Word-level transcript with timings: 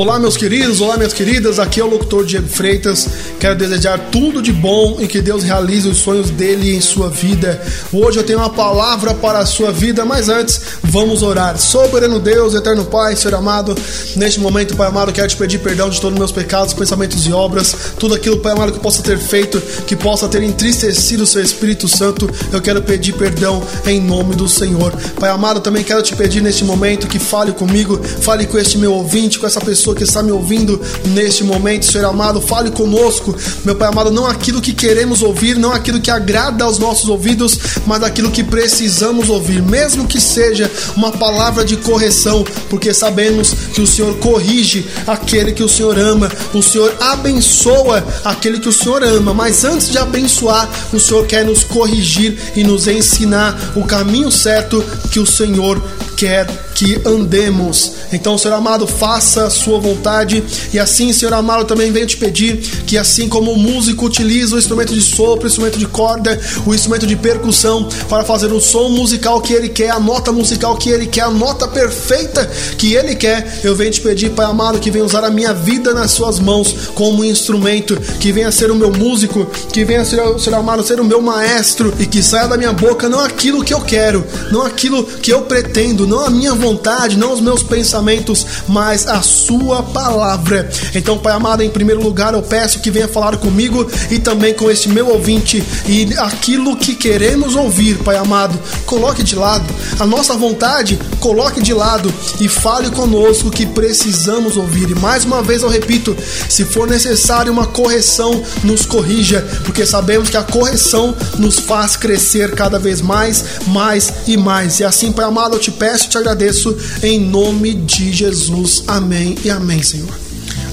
Olá, 0.00 0.18
meus 0.18 0.34
queridos, 0.34 0.80
olá, 0.80 0.96
minhas 0.96 1.12
queridas. 1.12 1.58
Aqui 1.58 1.78
é 1.78 1.84
o 1.84 1.86
locutor 1.86 2.24
Diego 2.24 2.48
Freitas. 2.48 3.06
Quero 3.38 3.54
desejar 3.54 3.98
tudo 4.10 4.40
de 4.40 4.50
bom 4.50 4.96
e 4.98 5.06
que 5.06 5.20
Deus 5.20 5.42
realize 5.42 5.86
os 5.86 5.98
sonhos 5.98 6.30
dele 6.30 6.74
em 6.74 6.80
sua 6.80 7.10
vida. 7.10 7.62
Hoje 7.92 8.18
eu 8.18 8.24
tenho 8.24 8.38
uma 8.38 8.48
palavra 8.48 9.12
para 9.12 9.40
a 9.40 9.44
sua 9.44 9.70
vida, 9.70 10.02
mas 10.06 10.30
antes, 10.30 10.58
vamos 10.82 11.22
orar. 11.22 11.58
Soberano 11.58 12.18
Deus, 12.18 12.54
eterno 12.54 12.86
Pai, 12.86 13.14
Senhor 13.14 13.34
amado, 13.34 13.76
neste 14.16 14.40
momento, 14.40 14.74
Pai 14.74 14.88
amado, 14.88 15.12
quero 15.12 15.28
te 15.28 15.36
pedir 15.36 15.58
perdão 15.58 15.90
de 15.90 16.00
todos 16.00 16.14
os 16.14 16.18
meus 16.18 16.32
pecados, 16.32 16.72
pensamentos 16.72 17.26
e 17.26 17.32
obras, 17.34 17.92
tudo 17.98 18.14
aquilo, 18.14 18.38
Pai 18.38 18.52
amado, 18.52 18.72
que 18.72 18.80
possa 18.80 19.02
ter 19.02 19.18
feito, 19.18 19.60
que 19.86 19.94
possa 19.94 20.26
ter 20.28 20.42
entristecido 20.42 21.24
o 21.24 21.26
seu 21.26 21.42
Espírito 21.42 21.86
Santo. 21.86 22.26
Eu 22.50 22.62
quero 22.62 22.80
pedir 22.80 23.12
perdão 23.12 23.62
em 23.86 24.00
nome 24.00 24.34
do 24.34 24.48
Senhor. 24.48 24.94
Pai 25.18 25.28
amado, 25.28 25.60
também 25.60 25.84
quero 25.84 26.02
te 26.02 26.16
pedir 26.16 26.40
neste 26.40 26.64
momento 26.64 27.06
que 27.06 27.18
fale 27.18 27.52
comigo, 27.52 28.02
fale 28.02 28.46
com 28.46 28.56
este 28.56 28.78
meu 28.78 28.94
ouvinte, 28.94 29.38
com 29.38 29.46
essa 29.46 29.60
pessoa 29.60 29.89
pessoa 29.90 29.94
que 29.96 30.04
está 30.04 30.22
me 30.22 30.32
ouvindo 30.32 30.80
neste 31.06 31.44
momento, 31.44 31.86
Senhor 31.86 32.06
amado, 32.06 32.40
fale 32.40 32.70
conosco, 32.70 33.36
meu 33.64 33.74
Pai 33.74 33.88
amado, 33.88 34.10
não 34.10 34.26
aquilo 34.26 34.60
que 34.60 34.72
queremos 34.72 35.22
ouvir, 35.22 35.56
não 35.56 35.72
aquilo 35.72 36.00
que 36.00 36.10
agrada 36.10 36.64
aos 36.64 36.78
nossos 36.78 37.08
ouvidos, 37.08 37.58
mas 37.86 38.02
aquilo 38.02 38.30
que 38.30 38.44
precisamos 38.44 39.28
ouvir, 39.28 39.62
mesmo 39.62 40.06
que 40.06 40.20
seja 40.20 40.70
uma 40.96 41.12
palavra 41.12 41.64
de 41.64 41.76
correção, 41.76 42.44
porque 42.68 42.92
sabemos 42.92 43.52
que 43.74 43.80
o 43.80 43.86
Senhor 43.86 44.16
corrige 44.18 44.86
aquele 45.06 45.52
que 45.52 45.62
o 45.62 45.68
Senhor 45.68 45.98
ama, 45.98 46.30
o 46.52 46.62
Senhor 46.62 46.94
abençoa 47.00 48.04
aquele 48.24 48.60
que 48.60 48.68
o 48.68 48.72
Senhor 48.72 49.02
ama, 49.02 49.34
mas 49.34 49.64
antes 49.64 49.88
de 49.88 49.98
abençoar, 49.98 50.68
o 50.92 51.00
Senhor 51.00 51.26
quer 51.26 51.44
nos 51.44 51.64
corrigir 51.64 52.38
e 52.54 52.62
nos 52.62 52.86
ensinar 52.86 53.72
o 53.74 53.84
caminho 53.84 54.30
certo 54.30 54.84
que 55.10 55.18
o 55.18 55.26
Senhor 55.26 55.82
quer 56.20 56.46
que 56.74 57.00
andemos. 57.06 57.92
Então, 58.12 58.36
Senhor 58.36 58.54
amado, 58.54 58.86
faça 58.86 59.44
a 59.46 59.50
sua 59.50 59.78
vontade 59.78 60.44
e 60.70 60.78
assim, 60.78 61.14
Senhor 61.14 61.32
amado, 61.32 61.64
também 61.64 61.90
venho 61.90 62.06
te 62.06 62.18
pedir 62.18 62.58
que 62.86 62.98
assim 62.98 63.26
como 63.26 63.52
o 63.52 63.58
músico 63.58 64.04
utiliza 64.04 64.54
o 64.54 64.58
instrumento 64.58 64.92
de 64.92 65.00
sopro, 65.00 65.44
o 65.44 65.46
instrumento 65.46 65.78
de 65.78 65.86
corda, 65.86 66.38
o 66.66 66.74
instrumento 66.74 67.06
de 67.06 67.16
percussão 67.16 67.88
para 68.06 68.22
fazer 68.22 68.52
o 68.52 68.60
som 68.60 68.90
musical 68.90 69.40
que 69.40 69.54
ele 69.54 69.70
quer, 69.70 69.90
a 69.90 69.98
nota 69.98 70.30
musical 70.30 70.76
que 70.76 70.90
ele 70.90 71.06
quer, 71.06 71.22
a 71.22 71.30
nota 71.30 71.66
perfeita 71.66 72.46
que 72.76 72.92
ele 72.92 73.14
quer, 73.14 73.60
eu 73.64 73.74
venho 73.74 73.90
te 73.90 74.00
pedir, 74.02 74.30
Pai 74.30 74.44
amado, 74.44 74.78
que 74.78 74.90
venha 74.90 75.04
usar 75.04 75.24
a 75.24 75.30
minha 75.30 75.54
vida 75.54 75.94
nas 75.94 76.10
suas 76.10 76.38
mãos 76.38 76.90
como 76.94 77.24
instrumento, 77.24 77.98
que 78.18 78.30
venha 78.30 78.52
ser 78.52 78.70
o 78.70 78.74
meu 78.74 78.90
músico, 78.90 79.46
que 79.72 79.86
venha 79.86 80.04
ser, 80.04 80.20
Senhor 80.38 80.58
amado, 80.58 80.82
ser 80.82 81.00
o 81.00 81.04
meu 81.04 81.22
maestro 81.22 81.94
e 81.98 82.04
que 82.04 82.22
saia 82.22 82.46
da 82.46 82.58
minha 82.58 82.74
boca 82.74 83.08
não 83.08 83.20
aquilo 83.20 83.64
que 83.64 83.72
eu 83.72 83.80
quero, 83.80 84.22
não 84.52 84.62
aquilo 84.62 85.04
que 85.04 85.32
eu 85.32 85.42
pretendo, 85.42 86.09
não 86.10 86.26
a 86.26 86.30
minha 86.30 86.52
vontade, 86.54 87.16
não 87.16 87.32
os 87.32 87.40
meus 87.40 87.62
pensamentos, 87.62 88.44
mas 88.66 89.06
a 89.06 89.22
sua 89.22 89.80
palavra. 89.80 90.68
Então, 90.92 91.16
Pai 91.16 91.32
amado, 91.32 91.62
em 91.62 91.70
primeiro 91.70 92.02
lugar, 92.02 92.34
eu 92.34 92.42
peço 92.42 92.80
que 92.80 92.90
venha 92.90 93.06
falar 93.06 93.36
comigo 93.36 93.86
e 94.10 94.18
também 94.18 94.52
com 94.52 94.68
este 94.68 94.88
meu 94.88 95.08
ouvinte 95.08 95.64
e 95.86 96.12
aquilo 96.18 96.76
que 96.76 96.96
queremos 96.96 97.54
ouvir, 97.54 97.98
Pai 97.98 98.16
amado, 98.16 98.58
coloque 98.86 99.22
de 99.22 99.36
lado. 99.36 99.64
A 100.00 100.06
nossa 100.06 100.34
vontade, 100.34 100.98
coloque 101.20 101.62
de 101.62 101.72
lado 101.72 102.12
e 102.40 102.48
fale 102.48 102.90
conosco 102.90 103.48
que 103.48 103.64
precisamos 103.64 104.56
ouvir. 104.56 104.90
E 104.90 104.94
mais 104.96 105.24
uma 105.24 105.44
vez 105.44 105.62
eu 105.62 105.68
repito, 105.68 106.16
se 106.48 106.64
for 106.64 106.88
necessário 106.88 107.52
uma 107.52 107.66
correção, 107.66 108.42
nos 108.64 108.84
corrija, 108.84 109.46
porque 109.64 109.86
sabemos 109.86 110.28
que 110.28 110.36
a 110.36 110.42
correção 110.42 111.14
nos 111.38 111.60
faz 111.60 111.94
crescer 111.94 112.56
cada 112.56 112.80
vez 112.80 113.00
mais, 113.00 113.44
mais 113.68 114.12
e 114.26 114.36
mais. 114.36 114.80
E 114.80 114.84
assim, 114.84 115.12
Pai 115.12 115.24
amado, 115.24 115.54
eu 115.54 115.60
te 115.60 115.70
peço 115.70 115.99
te 116.08 116.18
agradeço 116.18 116.76
em 117.02 117.20
nome 117.20 117.74
de 117.74 118.12
Jesus. 118.12 118.84
Amém 118.86 119.36
e 119.44 119.50
amém, 119.50 119.82
Senhor. 119.82 120.30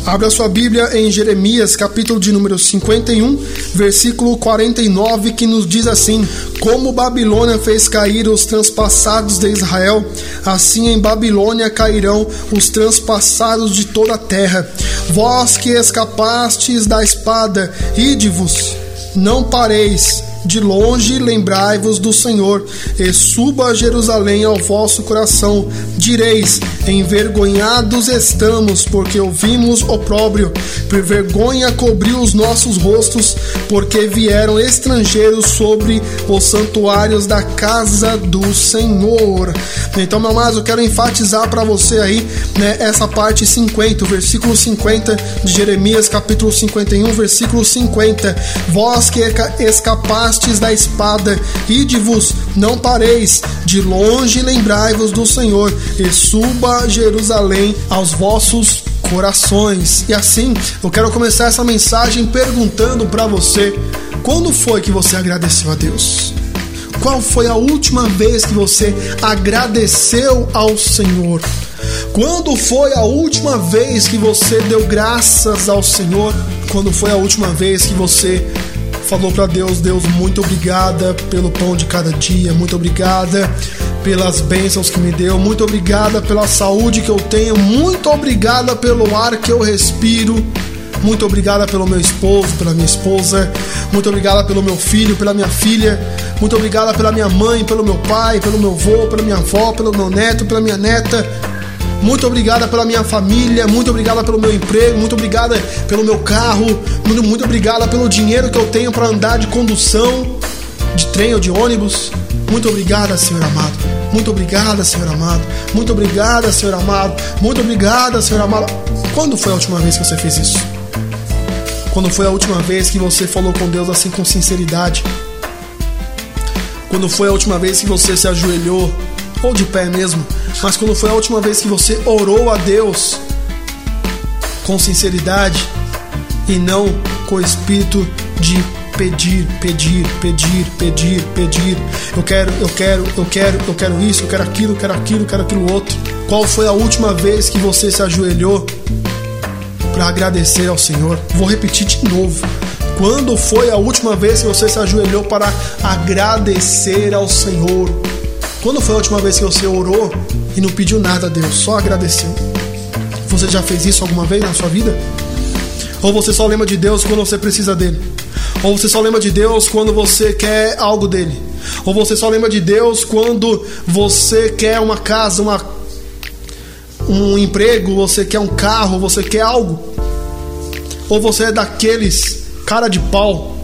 Abra 0.07 0.29
sua 0.29 0.47
Bíblia 0.47 0.97
em 0.97 1.11
Jeremias, 1.11 1.75
capítulo 1.75 2.17
de 2.17 2.31
número 2.31 2.57
51, 2.57 3.37
versículo 3.75 4.37
49, 4.37 5.33
que 5.33 5.45
nos 5.45 5.67
diz 5.67 5.85
assim: 5.85 6.25
Como 6.61 6.93
Babilônia 6.93 7.59
fez 7.59 7.89
cair 7.89 8.25
os 8.29 8.45
transpassados 8.45 9.37
de 9.37 9.49
Israel, 9.49 10.05
assim 10.45 10.87
em 10.87 10.99
Babilônia 10.99 11.69
cairão 11.69 12.25
os 12.53 12.69
transpassados 12.69 13.75
de 13.75 13.83
toda 13.87 14.13
a 14.13 14.17
terra. 14.17 14.65
Vós 15.09 15.57
que 15.57 15.71
escapastes 15.71 16.87
da 16.87 17.03
espada, 17.03 17.73
ide-vos, 17.97 18.77
não 19.13 19.43
pareis 19.43 20.23
de 20.45 20.59
longe 20.59 21.19
lembrai-vos 21.19 21.99
do 21.99 22.13
Senhor, 22.13 22.65
e 22.97 23.11
suba 23.11 23.67
a 23.67 23.73
Jerusalém 23.73 24.43
ao 24.43 24.57
vosso 24.57 25.03
coração. 25.03 25.67
Direis: 25.97 26.59
Envergonhados 26.87 28.07
estamos, 28.07 28.85
porque 28.85 29.19
ouvimos 29.19 29.81
opróbrio. 29.83 30.51
Por 30.89 31.01
vergonha 31.01 31.71
cobriu 31.71 32.19
os 32.19 32.33
nossos 32.33 32.77
rostos, 32.77 33.35
porque 33.67 34.07
vieram 34.07 34.59
estrangeiros 34.59 35.47
sobre 35.47 36.01
os 36.27 36.43
santuários 36.43 37.25
da 37.25 37.41
casa 37.41 38.15
do 38.17 38.53
Senhor. 38.53 39.53
Então, 39.97 40.19
meu 40.19 40.31
amado, 40.31 40.59
eu 40.59 40.63
quero 40.63 40.81
enfatizar 40.81 41.49
para 41.49 41.63
você 41.63 41.99
aí, 41.99 42.27
né, 42.57 42.77
essa 42.79 43.07
parte 43.07 43.45
50, 43.45 44.05
o 44.05 44.07
versículo 44.07 44.55
50 44.55 45.17
de 45.43 45.51
Jeremias, 45.51 46.07
capítulo 46.07 46.51
51, 46.51 47.11
versículo 47.13 47.65
50. 47.65 48.35
Vós 48.69 49.09
que 49.09 49.21
escapaste 49.59 50.26
gastes 50.27 50.59
da 50.59 50.73
espada, 50.73 51.39
ide-vos, 51.69 52.33
não 52.53 52.77
pareis, 52.77 53.41
de 53.65 53.79
longe 53.79 54.41
lembrai-vos 54.41 55.09
do 55.09 55.25
Senhor, 55.25 55.73
e 55.97 56.11
suba 56.11 56.85
Jerusalém 56.89 57.73
aos 57.89 58.11
vossos 58.11 58.83
corações. 59.09 60.03
E 60.09 60.13
assim, 60.13 60.53
eu 60.83 60.91
quero 60.91 61.09
começar 61.11 61.45
essa 61.45 61.63
mensagem 61.63 62.25
perguntando 62.25 63.05
para 63.05 63.25
você: 63.25 63.73
quando 64.21 64.51
foi 64.51 64.81
que 64.81 64.91
você 64.91 65.15
agradeceu 65.15 65.71
a 65.71 65.75
Deus? 65.75 66.33
Qual 66.99 67.21
foi 67.21 67.47
a 67.47 67.55
última 67.55 68.09
vez 68.09 68.43
que 68.43 68.53
você 68.53 68.93
agradeceu 69.21 70.49
ao 70.53 70.77
Senhor? 70.77 71.41
Quando 72.11 72.53
foi 72.57 72.91
a 72.93 73.01
última 73.01 73.57
vez 73.57 74.09
que 74.09 74.17
você 74.17 74.59
deu 74.61 74.85
graças 74.87 75.69
ao 75.69 75.81
Senhor? 75.81 76.33
Quando 76.69 76.91
foi 76.91 77.11
a 77.11 77.15
última 77.15 77.47
vez 77.53 77.85
que 77.85 77.93
você 77.93 78.45
falou 79.07 79.31
para 79.31 79.45
Deus: 79.47 79.79
Deus, 79.79 80.03
muito 80.03 80.41
obrigada 80.41 81.13
pelo 81.29 81.49
pão 81.49 81.75
de 81.75 81.85
cada 81.85 82.11
dia, 82.11 82.53
muito 82.53 82.75
obrigada 82.75 83.49
pelas 84.03 84.41
bênçãos 84.41 84.89
que 84.89 84.99
me 84.99 85.11
deu, 85.11 85.39
muito 85.39 85.63
obrigada 85.63 86.21
pela 86.21 86.47
saúde 86.47 87.01
que 87.01 87.09
eu 87.09 87.15
tenho, 87.15 87.57
muito 87.57 88.09
obrigada 88.09 88.75
pelo 88.75 89.15
ar 89.15 89.37
que 89.37 89.51
eu 89.51 89.59
respiro. 89.59 90.35
Muito 91.03 91.27
obrigada 91.27 91.67
pelo 91.67 91.85
meu 91.85 91.99
esposo, 91.99 92.55
pela 92.55 92.73
minha 92.73 92.85
esposa. 92.85 93.51
Muito 93.93 94.09
obrigada 94.09 94.43
pelo 94.43 94.63
meu 94.63 94.75
filho, 94.75 95.15
pela 95.15 95.31
minha 95.31 95.47
filha. 95.47 95.99
Muito 96.41 96.55
obrigada 96.55 96.91
pela 96.91 97.11
minha 97.11 97.29
mãe, 97.29 97.63
pelo 97.63 97.83
meu 97.83 97.95
pai, 97.99 98.39
pelo 98.39 98.57
meu 98.57 98.71
avô, 98.71 99.07
pela 99.07 99.21
minha 99.21 99.37
avó, 99.37 99.71
pelo 99.73 99.95
meu 99.95 100.09
neto, 100.09 100.43
pela 100.45 100.59
minha 100.59 100.75
neta. 100.75 101.23
Muito 102.01 102.25
obrigada 102.27 102.67
pela 102.67 102.85
minha 102.85 103.03
família, 103.03 103.67
muito 103.67 103.89
obrigada 103.89 104.23
pelo 104.23 104.39
meu 104.39 104.53
emprego, 104.53 104.97
muito 104.97 105.13
obrigada 105.13 105.57
pelo 105.87 106.03
meu 106.03 106.19
carro, 106.19 106.65
muito, 107.05 107.23
muito 107.23 107.43
obrigada 107.43 107.87
pelo 107.87 108.07
dinheiro 108.07 108.49
que 108.49 108.57
eu 108.57 108.67
tenho 108.67 108.91
para 108.91 109.07
andar 109.07 109.37
de 109.37 109.47
condução, 109.47 110.37
de 110.95 111.07
trem 111.07 111.33
ou 111.33 111.39
de 111.39 111.51
ônibus. 111.51 112.11
Muito 112.49 112.69
obrigada, 112.69 113.17
Senhor 113.17 113.43
amado. 113.43 113.77
Muito 114.13 114.31
obrigada, 114.31 114.83
Senhor 114.83 115.07
amado. 115.07 115.41
Muito 115.73 115.91
obrigada, 115.91 116.51
Senhor 116.51 116.73
amado. 116.73 117.21
Muito 117.41 117.61
obrigada, 117.61 118.21
Senhor 118.21 118.41
amado. 118.41 118.71
Quando 119.13 119.35
foi 119.35 119.51
a 119.51 119.55
última 119.55 119.79
vez 119.79 119.97
que 119.97 120.05
você 120.05 120.17
fez 120.17 120.37
isso? 120.37 120.57
Quando 121.93 122.09
foi 122.09 122.25
a 122.25 122.29
última 122.29 122.61
vez 122.61 122.89
que 122.89 122.99
você 122.99 123.27
falou 123.27 123.51
com 123.53 123.67
Deus 123.69 123.89
assim 123.89 124.09
com 124.09 124.23
sinceridade? 124.23 125.03
Quando 126.89 127.09
foi 127.09 127.27
a 127.27 127.31
última 127.31 127.59
vez 127.59 127.81
que 127.81 127.85
você 127.85 128.15
se 128.15 128.27
ajoelhou 128.27 128.91
ou 129.43 129.53
de 129.53 129.63
pé 129.65 129.85
mesmo, 129.85 130.25
mas 130.61 130.77
quando 130.77 130.95
foi 130.95 131.09
a 131.09 131.13
última 131.13 131.39
vez 131.41 131.61
que 131.61 131.67
você 131.67 131.99
orou 132.05 132.49
a 132.49 132.57
Deus 132.57 133.19
com 134.65 134.77
sinceridade 134.77 135.67
e 136.47 136.53
não 136.53 136.87
com 137.27 137.35
o 137.35 137.41
espírito 137.41 138.07
de 138.39 138.61
pedir, 138.97 139.47
pedir, 139.61 140.05
pedir, 140.19 140.65
pedir, 140.77 141.23
pedir. 141.35 141.77
Eu 142.15 142.23
quero, 142.23 142.51
eu 142.59 142.69
quero, 142.69 143.03
eu 143.15 143.25
quero, 143.25 143.59
eu 143.67 143.73
quero 143.75 144.01
isso, 144.01 144.23
eu 144.23 144.27
quero 144.27 144.43
aquilo, 144.43 144.73
eu 144.73 144.77
quero 144.77 144.93
aquilo, 144.93 145.21
eu 145.21 145.27
quero 145.27 145.43
aquilo 145.43 145.71
outro. 145.71 145.95
Qual 146.27 146.43
foi 146.45 146.67
a 146.67 146.71
última 146.71 147.13
vez 147.13 147.49
que 147.49 147.59
você 147.59 147.91
se 147.91 148.01
ajoelhou 148.01 148.65
para 149.93 150.07
agradecer 150.07 150.67
ao 150.67 150.77
Senhor? 150.77 151.19
Vou 151.35 151.47
repetir 151.47 151.85
de 151.85 152.03
novo. 152.09 152.45
Quando 152.97 153.37
foi 153.37 153.69
a 153.69 153.75
última 153.75 154.15
vez 154.15 154.41
que 154.41 154.47
você 154.47 154.67
se 154.67 154.79
ajoelhou 154.79 155.23
para 155.23 155.53
agradecer 155.83 157.13
ao 157.13 157.29
Senhor? 157.29 157.87
Quando 158.61 158.81
foi 158.81 158.95
a 158.95 158.97
última 158.97 159.19
vez 159.19 159.37
que 159.37 159.45
você 159.45 159.65
orou 159.65 160.11
e 160.55 160.61
não 160.61 160.69
pediu 160.69 160.99
nada 160.99 161.27
a 161.27 161.29
Deus, 161.29 161.53
só 161.55 161.77
agradeceu? 161.77 162.33
Você 163.27 163.47
já 163.47 163.61
fez 163.61 163.85
isso 163.85 164.03
alguma 164.03 164.25
vez 164.25 164.41
na 164.41 164.53
sua 164.53 164.67
vida? 164.67 164.97
Ou 166.01 166.11
você 166.11 166.33
só 166.33 166.47
lembra 166.47 166.65
de 166.65 166.77
Deus 166.77 167.03
quando 167.03 167.19
você 167.25 167.37
precisa 167.37 167.75
dele? 167.75 168.01
Ou 168.63 168.77
você 168.77 168.89
só 168.89 168.99
lembra 169.01 169.19
de 169.19 169.31
Deus 169.31 169.69
quando 169.69 169.93
você 169.93 170.33
quer 170.33 170.77
algo 170.79 171.07
dele? 171.07 171.39
Ou 171.85 171.93
você 171.93 172.15
só 172.15 172.29
lembra 172.29 172.49
de 172.49 172.59
Deus 172.59 173.03
quando 173.03 173.65
você 173.85 174.49
quer 174.49 174.79
uma 174.79 174.97
casa, 174.97 175.41
uma 175.41 175.77
um 177.07 177.37
emprego, 177.37 177.95
você 177.95 178.25
quer 178.25 178.39
um 178.39 178.47
carro, 178.47 178.99
você 178.99 179.23
quer 179.23 179.41
algo. 179.41 179.93
Ou 181.09 181.21
você 181.21 181.45
é 181.45 181.51
daqueles 181.51 182.43
cara 182.65 182.87
de 182.87 182.99
pau 182.99 183.55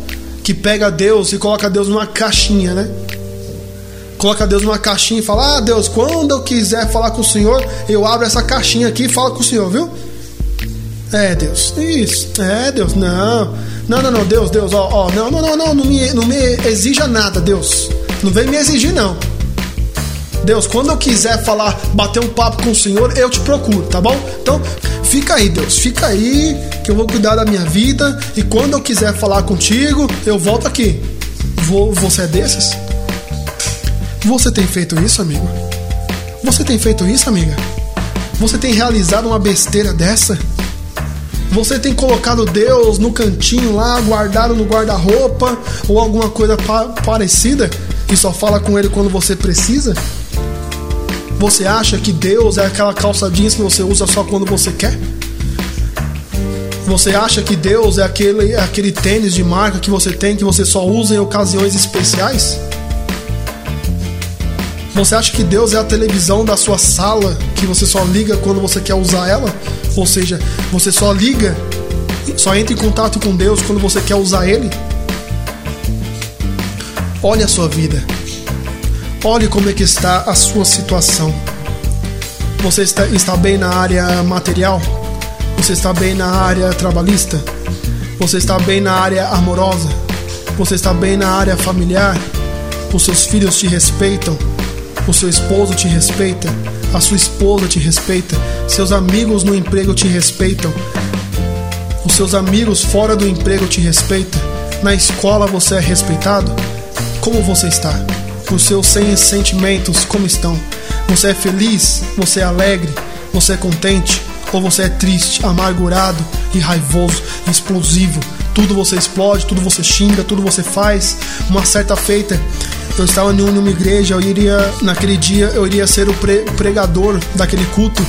que 0.43 0.53
pega 0.53 0.89
Deus 0.89 1.33
e 1.33 1.37
coloca 1.37 1.69
Deus 1.69 1.87
numa 1.87 2.05
caixinha, 2.05 2.73
né? 2.73 2.89
Coloca 4.23 4.47
Deus 4.47 4.61
numa 4.61 4.79
caixinha 4.79 5.19
e 5.19 5.21
fala: 5.21 5.57
Ah, 5.57 5.59
Deus, 5.59 5.89
quando 5.89 6.31
eu 6.31 6.41
quiser 6.43 6.89
falar 6.89 7.11
com 7.11 7.19
o 7.19 7.25
Senhor, 7.25 7.61
eu 7.89 8.07
abro 8.07 8.25
essa 8.25 8.41
caixinha 8.41 8.87
aqui 8.87 9.03
e 9.03 9.09
falo 9.09 9.31
com 9.31 9.41
o 9.41 9.43
Senhor, 9.43 9.69
viu? 9.69 9.89
É, 11.11 11.35
Deus, 11.35 11.73
isso. 11.77 12.29
É, 12.41 12.71
Deus, 12.71 12.93
não. 12.93 13.53
Não, 13.85 14.01
não, 14.01 14.11
não, 14.11 14.25
Deus, 14.25 14.49
Deus, 14.49 14.71
ó, 14.71 14.87
ó, 14.89 15.11
não, 15.11 15.29
não, 15.29 15.41
não, 15.41 15.57
não, 15.57 15.75
não 15.75 15.85
me, 15.85 16.13
não 16.13 16.25
me 16.25 16.37
exija 16.65 17.05
nada, 17.05 17.41
Deus. 17.41 17.89
Não 18.23 18.31
vem 18.31 18.47
me 18.47 18.55
exigir, 18.55 18.93
não. 18.93 19.17
Deus, 20.45 20.67
quando 20.67 20.91
eu 20.91 20.95
quiser 20.95 21.43
falar, 21.43 21.77
bater 21.93 22.23
um 22.23 22.29
papo 22.29 22.63
com 22.63 22.71
o 22.71 22.75
Senhor, 22.75 23.17
eu 23.17 23.29
te 23.29 23.41
procuro, 23.41 23.81
tá 23.87 23.99
bom? 23.99 24.17
Então, 24.41 24.61
fica 25.03 25.33
aí, 25.33 25.49
Deus, 25.49 25.79
fica 25.79 26.07
aí, 26.07 26.57
que 26.85 26.89
eu 26.89 26.95
vou 26.95 27.07
cuidar 27.07 27.35
da 27.35 27.43
minha 27.43 27.65
vida. 27.65 28.17
E 28.37 28.41
quando 28.41 28.71
eu 28.71 28.79
quiser 28.79 29.13
falar 29.15 29.43
contigo, 29.43 30.09
eu 30.25 30.39
volto 30.39 30.65
aqui. 30.65 30.97
Vou, 31.63 31.91
você 31.91 32.21
é 32.21 32.27
desses? 32.27 32.71
Você 34.25 34.49
tem 34.49 34.65
feito 34.65 34.97
isso, 35.03 35.21
amigo? 35.21 35.45
Você 36.45 36.63
tem 36.63 36.79
feito 36.79 37.05
isso, 37.05 37.27
amiga? 37.27 37.53
Você 38.39 38.57
tem 38.57 38.73
realizado 38.73 39.27
uma 39.27 39.37
besteira 39.37 39.93
dessa? 39.93 40.39
Você 41.51 41.77
tem 41.77 41.93
colocado 41.93 42.45
Deus 42.45 42.97
no 42.97 43.11
cantinho 43.11 43.75
lá, 43.75 43.99
guardado 43.99 44.55
no 44.55 44.63
guarda-roupa 44.63 45.57
ou 45.89 45.99
alguma 45.99 46.29
coisa 46.29 46.55
pa 46.55 46.85
parecida 47.05 47.69
e 48.11 48.15
só 48.15 48.31
fala 48.31 48.61
com 48.61 48.79
ele 48.79 48.87
quando 48.87 49.09
você 49.09 49.35
precisa? 49.35 49.93
Você 51.37 51.65
acha 51.65 51.97
que 51.97 52.13
Deus 52.13 52.57
é 52.57 52.65
aquela 52.65 52.93
calça 52.93 53.29
jeans 53.29 53.55
que 53.55 53.61
você 53.61 53.83
usa 53.83 54.07
só 54.07 54.23
quando 54.23 54.45
você 54.45 54.71
quer? 54.71 54.97
Você 56.87 57.13
acha 57.13 57.41
que 57.41 57.57
Deus 57.57 57.97
é 57.97 58.03
aquele, 58.03 58.53
é 58.53 58.61
aquele 58.61 58.93
tênis 58.93 59.33
de 59.33 59.43
marca 59.43 59.79
que 59.79 59.89
você 59.89 60.13
tem 60.13 60.37
que 60.37 60.45
você 60.45 60.63
só 60.63 60.87
usa 60.87 61.13
em 61.13 61.19
ocasiões 61.19 61.75
especiais? 61.75 62.57
Você 64.95 65.15
acha 65.15 65.31
que 65.31 65.43
Deus 65.43 65.73
é 65.73 65.77
a 65.79 65.83
televisão 65.83 66.45
da 66.45 66.55
sua 66.55 66.77
sala 66.77 67.35
que 67.55 67.65
você 67.65 67.85
só 67.85 68.03
liga 68.03 68.37
quando 68.37 68.61
você 68.61 68.79
quer 68.79 68.93
usar 68.93 69.27
ela? 69.27 69.53
Ou 69.95 70.05
seja, 70.05 70.39
você 70.71 70.91
só 70.91 71.11
liga, 71.11 71.57
só 72.37 72.55
entra 72.55 72.73
em 72.73 72.77
contato 72.77 73.19
com 73.19 73.35
Deus 73.35 73.61
quando 73.63 73.79
você 73.79 73.99
quer 74.01 74.15
usar 74.15 74.47
Ele? 74.47 74.69
Olhe 77.23 77.43
a 77.43 77.47
sua 77.47 77.67
vida. 77.67 78.03
Olhe 79.23 79.47
como 79.47 79.69
é 79.69 79.73
que 79.73 79.83
está 79.83 80.21
a 80.21 80.35
sua 80.35 80.63
situação. 80.63 81.33
Você 82.61 82.83
está, 82.83 83.07
está 83.07 83.35
bem 83.35 83.57
na 83.57 83.69
área 83.69 84.21
material? 84.23 84.79
Você 85.57 85.73
está 85.73 85.91
bem 85.91 86.13
na 86.13 86.27
área 86.27 86.71
trabalhista? 86.73 87.41
Você 88.19 88.37
está 88.37 88.59
bem 88.59 88.79
na 88.79 88.93
área 88.93 89.27
amorosa? 89.29 89.89
Você 90.57 90.75
está 90.75 90.93
bem 90.93 91.17
na 91.17 91.29
área 91.31 91.57
familiar? 91.57 92.15
Os 92.93 93.03
seus 93.03 93.25
filhos 93.25 93.57
te 93.57 93.67
respeitam? 93.67 94.37
O 95.07 95.13
seu 95.13 95.29
esposo 95.29 95.73
te 95.75 95.87
respeita? 95.87 96.49
a 96.93 97.01
sua 97.01 97.17
esposa 97.17 97.67
te 97.67 97.79
respeita, 97.79 98.37
seus 98.67 98.91
amigos 98.91 99.43
no 99.43 99.55
emprego 99.55 99.95
te 99.95 100.07
respeitam, 100.07 100.71
os 102.05 102.13
seus 102.13 102.35
amigos 102.35 102.83
fora 102.83 103.15
do 103.15 103.27
emprego 103.27 103.65
te 103.65 103.81
respeitam, 103.81 104.39
na 104.83 104.93
escola 104.93 105.47
você 105.47 105.75
é 105.75 105.79
respeitado? 105.79 106.53
Como 107.19 107.41
você 107.41 107.67
está? 107.67 107.93
Os 108.51 108.63
seus 108.63 108.85
sentimentos 109.17 110.05
como 110.05 110.27
estão? 110.27 110.59
Você 111.07 111.29
é 111.29 111.33
feliz? 111.33 112.03
Você 112.17 112.41
é 112.41 112.43
alegre? 112.43 112.93
Você 113.33 113.53
é 113.53 113.57
contente? 113.57 114.21
Ou 114.51 114.61
você 114.61 114.83
é 114.83 114.89
triste, 114.89 115.43
amargurado 115.43 116.23
e 116.53 116.59
raivoso, 116.59 117.23
explosivo? 117.49 118.19
Tudo 118.53 118.75
você 118.75 118.97
explode, 118.97 119.47
tudo 119.47 119.61
você 119.61 119.81
xinga, 119.83 120.23
tudo 120.23 120.43
você 120.43 120.61
faz. 120.61 121.17
Uma 121.49 121.65
certa 121.65 121.95
feita, 121.95 122.39
eu 122.97 123.05
estava 123.05 123.33
em 123.33 123.41
uma 123.41 123.69
igreja, 123.69 124.13
eu 124.13 124.21
iria, 124.21 124.57
naquele 124.81 125.17
dia, 125.17 125.47
eu 125.55 125.65
iria 125.65 125.87
ser 125.87 126.07
o 126.09 126.13
pregador 126.55 127.19
daquele 127.35 127.65
culto. 127.67 128.05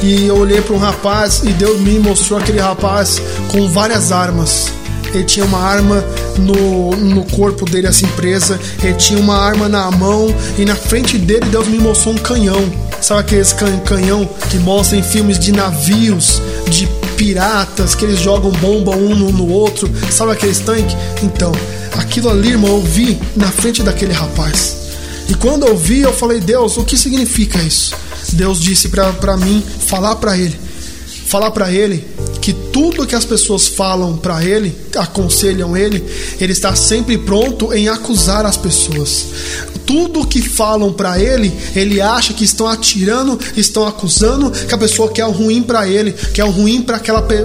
E 0.00 0.26
eu 0.26 0.36
olhei 0.36 0.60
para 0.60 0.74
um 0.74 0.78
rapaz 0.78 1.42
e 1.42 1.48
Deus 1.48 1.80
me 1.80 1.98
mostrou 1.98 2.38
aquele 2.38 2.60
rapaz 2.60 3.20
com 3.50 3.68
várias 3.68 4.12
armas. 4.12 4.72
Ele 5.12 5.24
tinha 5.24 5.44
uma 5.44 5.58
arma 5.58 6.04
no, 6.38 6.94
no 6.96 7.24
corpo 7.24 7.64
dele, 7.64 7.86
assim, 7.86 8.06
presa. 8.08 8.60
Ele 8.82 8.94
tinha 8.94 9.18
uma 9.18 9.36
arma 9.36 9.68
na 9.68 9.90
mão. 9.90 10.32
E 10.56 10.64
na 10.64 10.76
frente 10.76 11.18
dele, 11.18 11.46
Deus 11.46 11.66
me 11.66 11.78
mostrou 11.78 12.14
um 12.14 12.18
canhão. 12.18 12.62
Sabe 13.00 13.20
aqueles 13.20 13.52
can, 13.52 13.78
canhão 13.80 14.28
que 14.50 14.58
mostram 14.58 14.98
em 14.98 15.02
filmes 15.02 15.38
de 15.38 15.50
navios, 15.50 16.42
de 16.68 16.86
piratas, 17.18 17.94
que 17.94 18.04
eles 18.04 18.20
jogam 18.20 18.50
bomba 18.52 18.92
um 18.92 19.14
no, 19.14 19.32
no 19.32 19.48
outro? 19.48 19.90
Sabe 20.10 20.32
aqueles 20.32 20.60
tanques? 20.60 20.96
Então, 21.22 21.52
aquilo 21.98 22.30
ali, 22.30 22.50
irmão, 22.50 22.76
eu 22.76 22.82
vi 22.82 23.20
na 23.36 23.48
frente 23.48 23.82
daquele 23.82 24.12
rapaz. 24.12 24.76
E 25.28 25.34
quando 25.34 25.66
eu 25.66 25.76
vi, 25.76 26.00
eu 26.00 26.12
falei, 26.12 26.40
Deus, 26.40 26.78
o 26.78 26.84
que 26.84 26.96
significa 26.96 27.58
isso? 27.58 27.94
Deus 28.32 28.60
disse 28.60 28.88
para 28.88 29.36
mim 29.36 29.62
falar 29.80 30.16
para 30.16 30.38
ele, 30.38 30.58
falar 31.26 31.50
para 31.50 31.70
ele 31.72 32.06
que 32.48 32.54
tudo 32.72 33.06
que 33.06 33.14
as 33.14 33.26
pessoas 33.26 33.68
falam 33.68 34.16
para 34.16 34.42
ele, 34.42 34.74
aconselham 34.96 35.76
ele, 35.76 36.02
ele 36.40 36.54
está 36.54 36.74
sempre 36.74 37.18
pronto 37.18 37.74
em 37.74 37.90
acusar 37.90 38.46
as 38.46 38.56
pessoas 38.56 39.26
tudo 39.88 40.26
que 40.26 40.42
falam 40.42 40.92
para 40.92 41.18
ele, 41.18 41.50
ele 41.74 41.98
acha 41.98 42.34
que 42.34 42.44
estão 42.44 42.68
atirando, 42.68 43.40
estão 43.56 43.86
acusando 43.86 44.50
que 44.50 44.74
a 44.74 44.76
pessoa 44.76 45.10
quer 45.10 45.24
o 45.24 45.30
ruim 45.30 45.62
para 45.62 45.88
ele, 45.88 46.12
quer 46.12 46.44
o 46.44 46.50
ruim 46.50 46.82
para 46.82 46.98
aquela 46.98 47.22
pe 47.22 47.36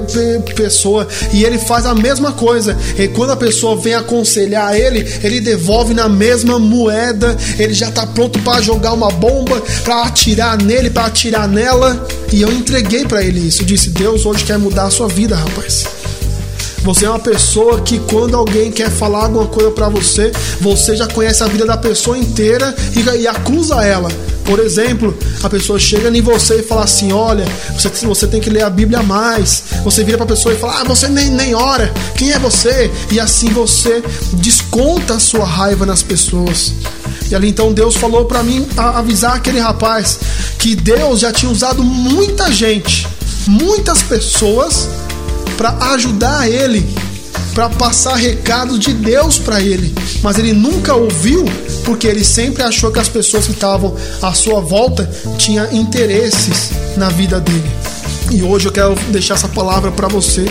pe 0.43 0.53
pessoa, 0.53 1.07
e 1.31 1.45
ele 1.45 1.57
faz 1.57 1.85
a 1.85 1.95
mesma 1.95 2.33
coisa. 2.33 2.77
E 2.97 3.07
quando 3.07 3.29
a 3.29 3.37
pessoa 3.37 3.77
vem 3.77 3.93
aconselhar 3.93 4.77
ele, 4.77 5.07
ele 5.23 5.39
devolve 5.39 5.93
na 5.93 6.09
mesma 6.09 6.59
moeda, 6.59 7.37
ele 7.57 7.73
já 7.73 7.89
tá 7.89 8.05
pronto 8.05 8.37
para 8.39 8.61
jogar 8.61 8.91
uma 8.91 9.09
bomba, 9.09 9.63
para 9.85 10.03
atirar 10.03 10.61
nele, 10.61 10.89
para 10.89 11.05
atirar 11.05 11.47
nela. 11.47 12.05
E 12.33 12.41
eu 12.41 12.51
entreguei 12.51 13.05
para 13.05 13.23
ele 13.23 13.47
isso. 13.47 13.61
Eu 13.61 13.67
disse: 13.67 13.89
Deus 13.91 14.25
hoje 14.25 14.43
quer 14.43 14.57
mudar 14.57 14.89
sua 14.93 15.07
vida, 15.07 15.35
rapaz. 15.35 15.85
Você 16.83 17.05
é 17.05 17.09
uma 17.09 17.19
pessoa 17.19 17.81
que 17.81 17.97
quando 17.97 18.37
alguém 18.37 18.71
quer 18.71 18.91
falar 18.91 19.23
alguma 19.23 19.47
coisa 19.47 19.71
para 19.71 19.89
você, 19.89 20.31
você 20.61 20.95
já 20.95 21.07
conhece 21.07 21.41
a 21.41 21.47
vida 21.47 21.65
da 21.65 21.77
pessoa 21.77 22.15
inteira 22.17 22.75
e, 22.95 23.21
e 23.21 23.27
acusa 23.27 23.83
ela. 23.83 24.09
Por 24.45 24.59
exemplo, 24.59 25.17
a 25.41 25.49
pessoa 25.49 25.79
chega 25.79 26.15
em 26.15 26.21
você 26.21 26.59
e 26.59 26.63
fala 26.63 26.83
assim: 26.83 27.11
Olha, 27.11 27.45
você, 27.73 27.89
você 28.05 28.27
tem 28.27 28.39
que 28.39 28.49
ler 28.49 28.63
a 28.63 28.69
Bíblia 28.69 29.01
mais. 29.01 29.63
Você 29.83 30.03
vira 30.03 30.17
para 30.17 30.25
a 30.25 30.35
pessoa 30.35 30.53
e 30.53 30.57
fala: 30.57 30.81
Ah, 30.81 30.83
você 30.83 31.07
nem, 31.07 31.31
nem 31.31 31.55
ora. 31.55 31.91
Quem 32.15 32.31
é 32.31 32.37
você? 32.37 32.91
E 33.11 33.19
assim 33.19 33.47
você 33.47 34.03
desconta 34.33 35.15
a 35.15 35.19
sua 35.19 35.45
raiva 35.45 35.85
nas 35.85 36.03
pessoas. 36.03 36.73
E 37.31 37.35
ali 37.35 37.49
então 37.49 37.73
Deus 37.73 37.95
falou 37.95 38.25
para 38.25 38.43
mim 38.43 38.67
avisar 38.75 39.37
aquele 39.37 39.59
rapaz 39.59 40.19
que 40.59 40.75
Deus 40.75 41.21
já 41.21 41.31
tinha 41.31 41.51
usado 41.51 41.83
muita 41.83 42.51
gente, 42.51 43.07
muitas 43.47 44.01
pessoas 44.01 44.87
para 45.57 45.71
ajudar 45.93 46.49
ele, 46.49 46.87
para 47.53 47.69
passar 47.69 48.15
recados 48.15 48.79
de 48.79 48.93
Deus 48.93 49.37
para 49.37 49.61
ele, 49.61 49.93
mas 50.21 50.37
ele 50.39 50.53
nunca 50.53 50.95
ouviu 50.95 51.45
porque 51.85 52.07
ele 52.07 52.23
sempre 52.23 52.63
achou 52.63 52.91
que 52.91 52.99
as 52.99 53.09
pessoas 53.09 53.45
que 53.45 53.51
estavam 53.51 53.95
à 54.21 54.33
sua 54.33 54.61
volta 54.61 55.09
tinham 55.37 55.71
interesses 55.71 56.71
na 56.97 57.09
vida 57.09 57.39
dele. 57.39 57.71
E 58.31 58.41
hoje 58.41 58.67
eu 58.67 58.71
quero 58.71 58.95
deixar 59.09 59.35
essa 59.35 59.47
palavra 59.47 59.91
para 59.91 60.07
você. 60.07 60.45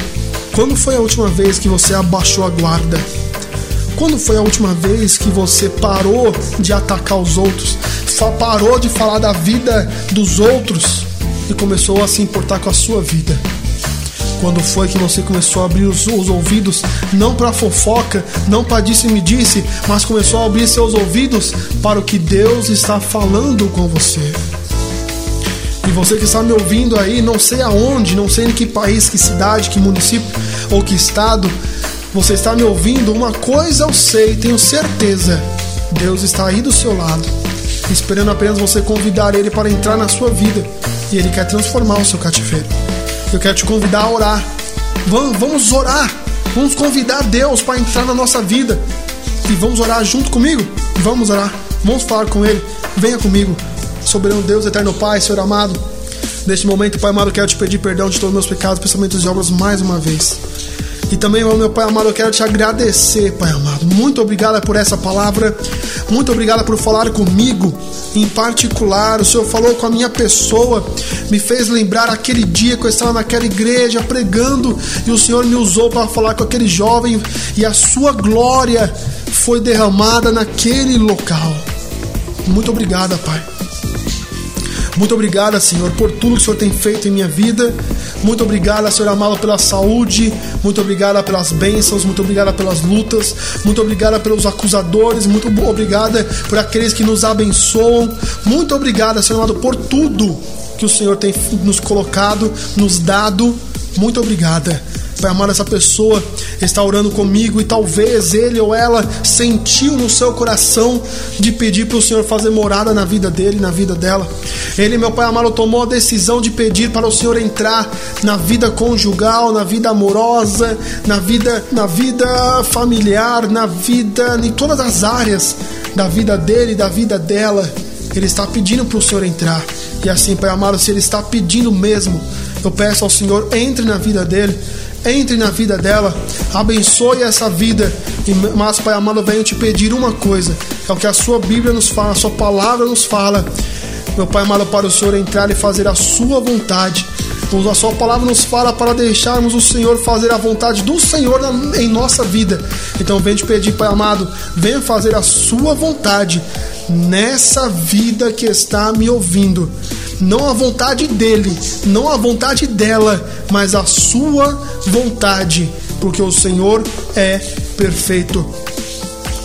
Quando 0.55 0.77
foi 0.77 0.95
a 0.95 1.01
última 1.01 1.29
vez 1.29 1.59
que 1.59 1.69
você 1.69 1.95
abaixou 1.95 2.45
a 2.45 2.51
guarda? 2.51 3.01
Quando 3.97 4.19
foi 4.19 4.37
a 4.37 4.41
última 4.41 4.75
vez 4.75 5.17
que 5.17 5.29
você 5.29 5.69
parou 5.69 6.33
de 6.59 6.73
atacar 6.73 7.19
os 7.19 7.39
outros? 7.39 7.79
Parou 8.39 8.79
de 8.79 8.89
falar 8.89 9.19
da 9.19 9.33
vida 9.33 9.91
dos 10.13 10.39
outros 10.39 11.07
e 11.49 11.55
começou 11.55 12.03
a 12.03 12.09
se 12.09 12.23
importar 12.23 12.59
com 12.59 12.71
a 12.71 12.75
sua 12.75 13.03
vida? 13.03 13.39
Quando 14.41 14.61
foi 14.61 14.89
que 14.89 14.99
você 14.99 15.23
começou 15.23 15.63
a 15.63 15.67
abrir 15.67 15.85
os, 15.85 16.09
os 16.09 16.29
ouvidos, 16.29 16.83
não 17.13 17.35
para 17.35 17.53
fofoca, 17.53 18.25
não 18.49 18.65
para 18.65 18.81
disse-me-disse, 18.81 19.63
mas 19.87 20.05
começou 20.05 20.41
a 20.41 20.47
abrir 20.47 20.67
seus 20.67 20.95
ouvidos 20.95 21.53
para 21.81 22.01
o 22.01 22.03
que 22.03 22.19
Deus 22.19 22.69
está 22.69 22.99
falando 22.99 23.69
com 23.69 23.87
você? 23.87 24.33
E 25.87 25.91
você 25.93 26.17
que 26.17 26.25
está 26.25 26.43
me 26.43 26.51
ouvindo 26.51 26.99
aí, 26.99 27.23
não 27.23 27.39
sei 27.39 27.63
aonde, 27.63 28.17
não 28.17 28.29
sei 28.29 28.47
em 28.47 28.53
que 28.53 28.67
país, 28.67 29.09
que 29.09 29.17
cidade, 29.17 29.71
que 29.71 29.79
município 29.79 30.29
ou 30.73 30.83
que 30.83 30.95
estado, 30.95 31.49
você 32.13 32.35
está 32.35 32.53
me 32.55 32.65
ouvindo, 32.65 33.13
uma 33.13 33.31
coisa 33.31 33.85
eu 33.85 33.93
sei, 33.93 34.35
tenho 34.35 34.59
certeza: 34.59 35.41
Deus 35.93 36.25
está 36.25 36.47
aí 36.47 36.61
do 36.61 36.73
seu 36.73 36.97
lado, 36.97 37.29
esperando 37.93 38.33
apenas 38.33 38.59
você 38.59 38.83
convidar 38.83 39.37
Ele 39.37 39.51
para 39.51 39.71
entrar 39.71 39.97
na 39.97 40.09
sua 40.09 40.31
vida 40.31 40.82
e 41.13 41.19
Ele 41.19 41.29
quer 41.29 41.47
transformar 41.47 42.01
o 42.01 42.05
seu 42.05 42.19
cativeiro 42.19 42.67
eu 43.33 43.41
quero 43.41 43.55
te 43.55 43.65
convidar 43.65 44.03
a 44.03 44.11
orar. 44.11 44.45
Vamos, 45.07 45.39
vamos 45.39 45.73
orar. 45.73 46.11
Vamos 46.55 46.75
convidar 46.75 47.23
Deus 47.25 47.63
para 47.63 47.79
entrar 47.79 48.05
na 48.05 48.15
nossa 48.15 48.43
vida. 48.43 48.79
E 49.49 49.55
vamos 49.55 49.81
orar 49.81 50.05
junto 50.05 50.31
comigo? 50.31 50.63
Vamos 50.99 51.31
orar. 51.31 51.53
Vamos 51.83 52.03
falar 52.03 52.27
com 52.27 52.45
Ele. 52.45 52.63
Venha 52.97 53.19
comigo. 53.19 53.57
Soberano 54.05 54.43
Deus, 54.43 54.67
eterno 54.67 54.93
Pai, 54.93 55.21
Senhor 55.21 55.41
amado. 55.41 55.81
Neste 56.47 56.67
momento, 56.67 56.99
Pai 56.99 57.11
amado, 57.11 57.31
quero 57.31 57.47
te 57.47 57.57
pedir 57.57 57.79
perdão 57.79 58.11
de 58.11 58.19
todos 58.19 58.29
os 58.29 58.35
meus 58.35 58.47
pecados, 58.47 58.79
pensamentos 58.81 59.25
e 59.25 59.29
obras 59.29 59.49
mais 59.49 59.81
uma 59.81 59.99
vez. 59.99 60.39
E 61.13 61.17
também, 61.19 61.45
meu 61.45 61.69
Pai 61.69 61.85
amado, 61.85 62.09
eu 62.09 62.15
quero 62.15 62.31
te 62.31 62.43
agradecer, 62.43 63.33
Pai 63.33 63.51
amado. 63.53 63.85
Muito 63.85 64.23
obrigada 64.23 64.63
por 64.63 64.77
essa 64.77 64.97
palavra. 64.97 65.55
Muito 66.09 66.33
obrigada 66.33 66.65
por 66.65 66.79
falar 66.79 67.11
comigo 67.11 67.71
em 68.15 68.27
particular. 68.29 69.21
O 69.21 69.25
Senhor 69.25 69.45
falou 69.45 69.75
com 69.75 69.85
a 69.85 69.91
minha 69.91 70.09
pessoa, 70.09 70.83
me 71.31 71.39
fez 71.39 71.69
lembrar 71.69 72.09
aquele 72.09 72.45
dia 72.45 72.79
que 72.79 72.87
eu 72.87 72.89
estava 72.89 73.13
naquela 73.13 73.45
igreja 73.45 74.03
pregando 74.03 74.79
e 75.07 75.11
o 75.11 75.19
Senhor 75.19 75.45
me 75.45 75.55
usou 75.55 75.91
para 75.91 76.09
falar 76.09 76.33
com 76.33 76.45
aquele 76.45 76.67
jovem 76.67 77.23
e 77.59 77.67
a 77.67 77.75
sua 77.75 78.13
glória 78.13 78.91
foi 79.31 79.61
derramada 79.61 80.33
naquele 80.33 80.97
local. 80.97 81.55
Muito 82.47 82.71
obrigada, 82.71 83.19
Pai. 83.19 83.62
Muito 84.97 85.15
obrigada, 85.15 85.59
Senhor, 85.59 85.91
por 85.93 86.11
tudo 86.13 86.37
que 86.37 86.43
o 86.43 86.45
Senhor 86.45 86.57
tem 86.57 86.71
feito 86.71 87.09
em 87.09 87.11
minha 87.11 87.29
vida. 87.29 87.75
Muito 88.23 88.45
obrigada, 88.45 88.91
Senhor 88.91 89.09
amado, 89.09 89.39
pela 89.39 89.57
saúde. 89.57 90.33
Muito 90.63 90.81
obrigada 90.81 91.23
pelas 91.23 91.51
bênçãos. 91.51 92.05
Muito 92.05 92.21
obrigada 92.21 92.53
pelas 92.53 92.83
lutas. 92.83 93.35
Muito 93.65 93.81
obrigada 93.81 94.21
pelos 94.21 94.45
acusadores. 94.45 95.27
Muito 95.27 95.49
obrigada 95.67 96.25
por 96.49 96.59
aqueles 96.59 96.93
que 96.93 97.03
nos 97.03 97.25
abençoam. 97.25 98.15
Muito 98.45 98.75
obrigada, 98.75 99.23
Senhor 99.23 99.39
amado, 99.39 99.55
por 99.57 99.75
tudo 99.75 100.39
que 100.77 100.85
o 100.85 100.89
Senhor 100.89 101.17
tem 101.17 101.35
nos 101.63 101.81
colocado, 101.81 102.53
nos 102.77 102.99
dado. 102.99 103.57
Muito 103.97 104.21
obrigada. 104.21 104.83
Pai 105.23 105.31
amado, 105.31 105.53
essa 105.53 105.65
pessoa 105.65 106.21
está 106.61 106.83
orando 106.83 107.09
comigo 107.13 107.61
e 107.61 107.65
talvez 107.65 108.35
ele 108.35 108.59
ou 108.59 108.75
ela 108.75 109.09
sentiu 109.23 109.93
no 109.93 110.11
seu 110.11 110.33
coração 110.33 111.01
de 111.39 111.53
pedir 111.53 111.87
para 111.87 111.97
o 111.97 112.03
Senhor 112.03 112.25
fazer 112.25 112.51
morada 112.51 112.93
na 112.93 113.05
vida 113.05 113.31
dele, 113.31 113.61
na 113.61 113.71
vida 113.71 113.95
dela. 113.95 114.29
Ele, 114.77 114.99
meu 114.99 115.13
Pai 115.13 115.25
amado, 115.25 115.53
tomou 115.53 115.85
a 115.85 115.87
decisão 115.87 116.41
de 116.41 116.51
pedir 116.51 116.91
para 116.91 117.07
o 117.07 117.13
Senhor 117.13 117.37
entrar 117.37 117.89
na 118.25 118.37
vida 118.37 118.69
conjugal, 118.69 119.53
na 119.53 119.63
vida 119.63 119.91
amorosa, 119.91 120.77
na 121.07 121.21
vida, 121.21 121.65
na 121.71 121.87
vida 121.87 122.65
familiar, 122.65 123.49
na 123.49 123.65
vida, 123.65 124.41
em 124.43 124.51
todas 124.51 124.81
as 124.81 125.05
áreas 125.05 125.55
da 125.95 126.09
vida 126.09 126.37
dele, 126.37 126.75
da 126.75 126.89
vida 126.89 127.17
dela. 127.17 127.73
Ele 128.13 128.27
está 128.27 128.45
pedindo 128.45 128.85
para 128.85 128.99
o 128.99 129.03
Senhor 129.03 129.23
entrar. 129.23 129.65
E 130.05 130.11
assim, 130.11 130.35
Pai 130.35 130.51
amado, 130.51 130.81
se 130.81 130.91
ele 130.91 130.99
está 130.99 131.23
pedindo 131.23 131.71
mesmo, 131.71 132.21
eu 132.65 132.73
peço 132.73 133.05
ao 133.05 133.11
Senhor, 133.11 133.49
entre 133.53 133.85
na 133.85 133.99
vida 133.99 134.25
dele 134.25 134.59
entre 135.05 135.37
na 135.37 135.51
vida 135.51 135.77
dela, 135.77 136.15
abençoe 136.55 137.23
essa 137.23 137.51
vida. 137.51 137.93
Mas, 138.55 138.79
Pai 138.79 138.95
amado, 138.95 139.23
venho 139.23 139.43
te 139.43 139.55
pedir 139.55 139.93
uma 139.93 140.13
coisa: 140.13 140.57
é 140.89 140.93
o 140.93 140.97
que 140.97 141.07
a 141.07 141.13
sua 141.13 141.39
Bíblia 141.39 141.73
nos 141.73 141.89
fala, 141.89 142.13
a 142.13 142.15
sua 142.15 142.31
palavra 142.31 142.87
nos 142.87 143.05
fala. 143.05 143.45
Meu 144.17 144.27
Pai 144.27 144.43
amado, 144.43 144.67
para 144.67 144.87
o 144.87 144.91
Senhor 144.91 145.15
entrar 145.15 145.51
e 145.51 145.55
fazer 145.55 145.89
a 145.89 145.95
sua 145.95 146.41
vontade. 146.41 147.07
A 147.71 147.75
sua 147.75 147.93
palavra 147.93 148.25
nos 148.25 148.45
fala 148.45 148.73
para 148.73 148.95
deixarmos 148.95 149.55
o 149.55 149.61
Senhor 149.61 149.99
fazer 149.99 150.33
a 150.33 150.39
vontade 150.39 150.83
do 150.83 150.99
Senhor 150.99 151.39
em 151.79 151.87
nossa 151.87 152.25
vida. 152.25 152.59
Então, 152.99 153.19
venho 153.19 153.37
te 153.37 153.45
pedir, 153.45 153.73
Pai 153.73 153.89
amado, 153.89 154.27
venha 154.57 154.81
fazer 154.81 155.15
a 155.15 155.21
sua 155.23 155.75
vontade 155.75 156.41
nessa 156.89 157.69
vida 157.69 158.33
que 158.33 158.47
está 158.47 158.91
me 158.93 159.11
ouvindo 159.11 159.71
não 160.21 160.49
a 160.49 160.53
vontade 160.53 161.07
dele, 161.07 161.57
não 161.87 162.09
a 162.09 162.17
vontade 162.17 162.67
dela, 162.67 163.29
mas 163.51 163.75
a 163.75 163.85
sua 163.85 164.53
vontade, 164.87 165.71
porque 166.01 166.23
o 166.23 166.33
Senhor 166.33 166.83
é 167.17 167.39
perfeito. 167.77 168.45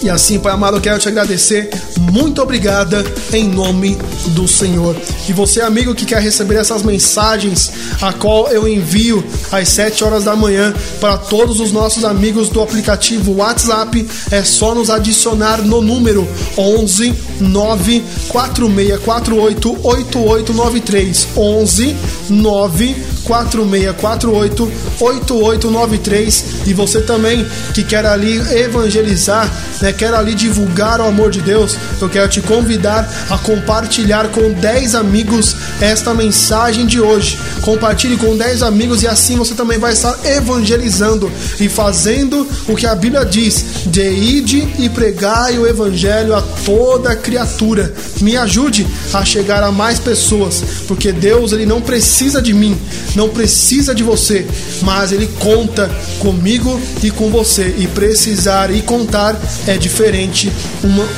E 0.02 0.10
assim, 0.10 0.40
Pai 0.40 0.54
amado, 0.54 0.78
eu 0.78 0.82
quero 0.82 1.00
te 1.00 1.08
agradecer. 1.08 1.70
Muito 2.00 2.42
obrigada 2.42 3.04
em 3.34 3.48
nome 3.48 3.98
do 4.28 4.48
Senhor. 4.48 4.96
E 5.28 5.34
você, 5.34 5.62
amigo, 5.62 5.96
que 5.96 6.06
quer 6.06 6.22
receber 6.22 6.56
essas 6.56 6.84
mensagens, 6.84 7.72
a 8.02 8.14
qual 8.14 8.48
eu 8.48 8.68
envio 8.68 9.24
às 9.52 9.70
7 9.70 10.04
horas 10.04 10.24
da 10.24 10.36
manhã 10.36 10.74
para 11.00 11.18
todos 11.18 11.60
os 11.60 11.72
nossos 11.72 12.06
amigos 12.06 12.50
do 12.50 12.62
aplicativo 12.62 13.38
WhatsApp, 13.38 14.08
é 14.32 14.44
só 14.44 14.76
nos 14.76 14.90
adicionar 14.90 15.62
no 15.62 15.82
número 15.82 16.28
11 16.56 17.14
9 17.40 18.04
4648 18.30 19.80
8893. 19.84 21.28
11 21.36 21.96
9 22.30 22.96
4648 23.28 24.72
8893 25.00 26.46
e 26.66 26.74
você 26.74 27.02
também 27.02 27.46
que 27.74 27.84
quer 27.84 28.06
ali 28.06 28.38
evangelizar, 28.58 29.52
né, 29.82 29.92
quer 29.94 30.14
ali 30.14 30.34
divulgar 30.34 31.00
o 31.02 31.04
amor 31.04 31.30
de 31.30 31.42
Deus, 31.42 31.76
eu 32.02 32.10
quero 32.10 32.30
te 32.30 32.42
convidar 32.42 33.08
a 33.30 33.38
compartilhar 33.38 34.30
com 34.30 34.52
10 34.54 34.96
amigos 34.96 35.56
esta 35.82 36.14
mensagem 36.14 36.86
de 36.86 37.00
hoje. 37.00 37.38
Compartilhe 37.62 38.18
com 38.18 38.36
10 38.38 38.64
amigos 38.64 39.04
e 39.04 39.08
assim 39.08 39.36
você 39.36 39.54
também 39.54 39.78
vai 39.78 39.94
estar 39.94 40.18
evangelizando 40.26 41.32
e 41.60 41.68
fazendo 41.68 42.48
o 42.68 42.76
que 42.76 42.86
a 42.86 42.96
Bíblia 42.96 43.26
diz: 43.26 43.66
de 43.88 44.10
ide 44.10 44.68
e 44.80 44.90
pregai 44.90 45.58
o 45.58 45.68
evangelho 45.68 46.34
a 46.34 46.42
toda 46.66 47.16
criatura. 47.16 47.94
Me 48.22 48.38
ajude 48.38 48.88
a 49.14 49.26
chegar 49.26 49.64
a 49.64 49.72
mais 49.72 50.00
pessoas, 50.00 50.64
porque 50.88 51.12
Deus 51.12 51.52
ele 51.52 51.66
não 51.66 51.82
precisa 51.82 52.42
de 52.42 52.54
mim, 52.54 52.78
não 53.18 53.30
precisa 53.30 53.96
de 53.96 54.04
você, 54.04 54.46
mas 54.84 55.12
ele 55.12 55.26
conta 55.40 55.90
comigo 56.20 56.80
e 57.02 57.10
com 57.10 57.32
você. 57.32 57.74
E 57.80 57.88
precisar 57.88 58.70
e 58.70 58.82
contar 58.84 59.36
é 59.66 59.76
diferente 59.76 60.54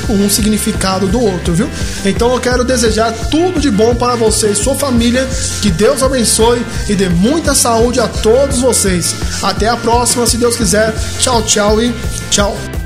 um 0.08 0.30
significado 0.30 1.06
do 1.06 1.20
outro, 1.20 1.52
viu? 1.52 1.68
Então 2.04 2.32
eu 2.32 2.40
quero 2.40 2.64
desejar 2.64 3.12
tudo 3.30 3.60
de 3.60 3.70
bom 3.70 3.94
para 3.94 4.16
você 4.16 4.48
e 4.48 4.56
sua 4.56 4.74
família. 4.74 5.28
Que 5.60 5.70
Deus 5.70 6.02
abençoe 6.02 6.64
e 6.88 6.94
dê 6.94 7.10
muita 7.10 7.54
saúde 7.54 8.00
a 8.00 8.08
todos 8.08 8.60
vocês. 8.60 9.14
Até 9.42 9.68
a 9.68 9.76
próxima, 9.76 10.26
se 10.26 10.38
Deus 10.38 10.56
quiser. 10.56 10.94
Tchau, 11.18 11.42
tchau 11.42 11.82
e 11.82 11.92
tchau. 12.30 12.79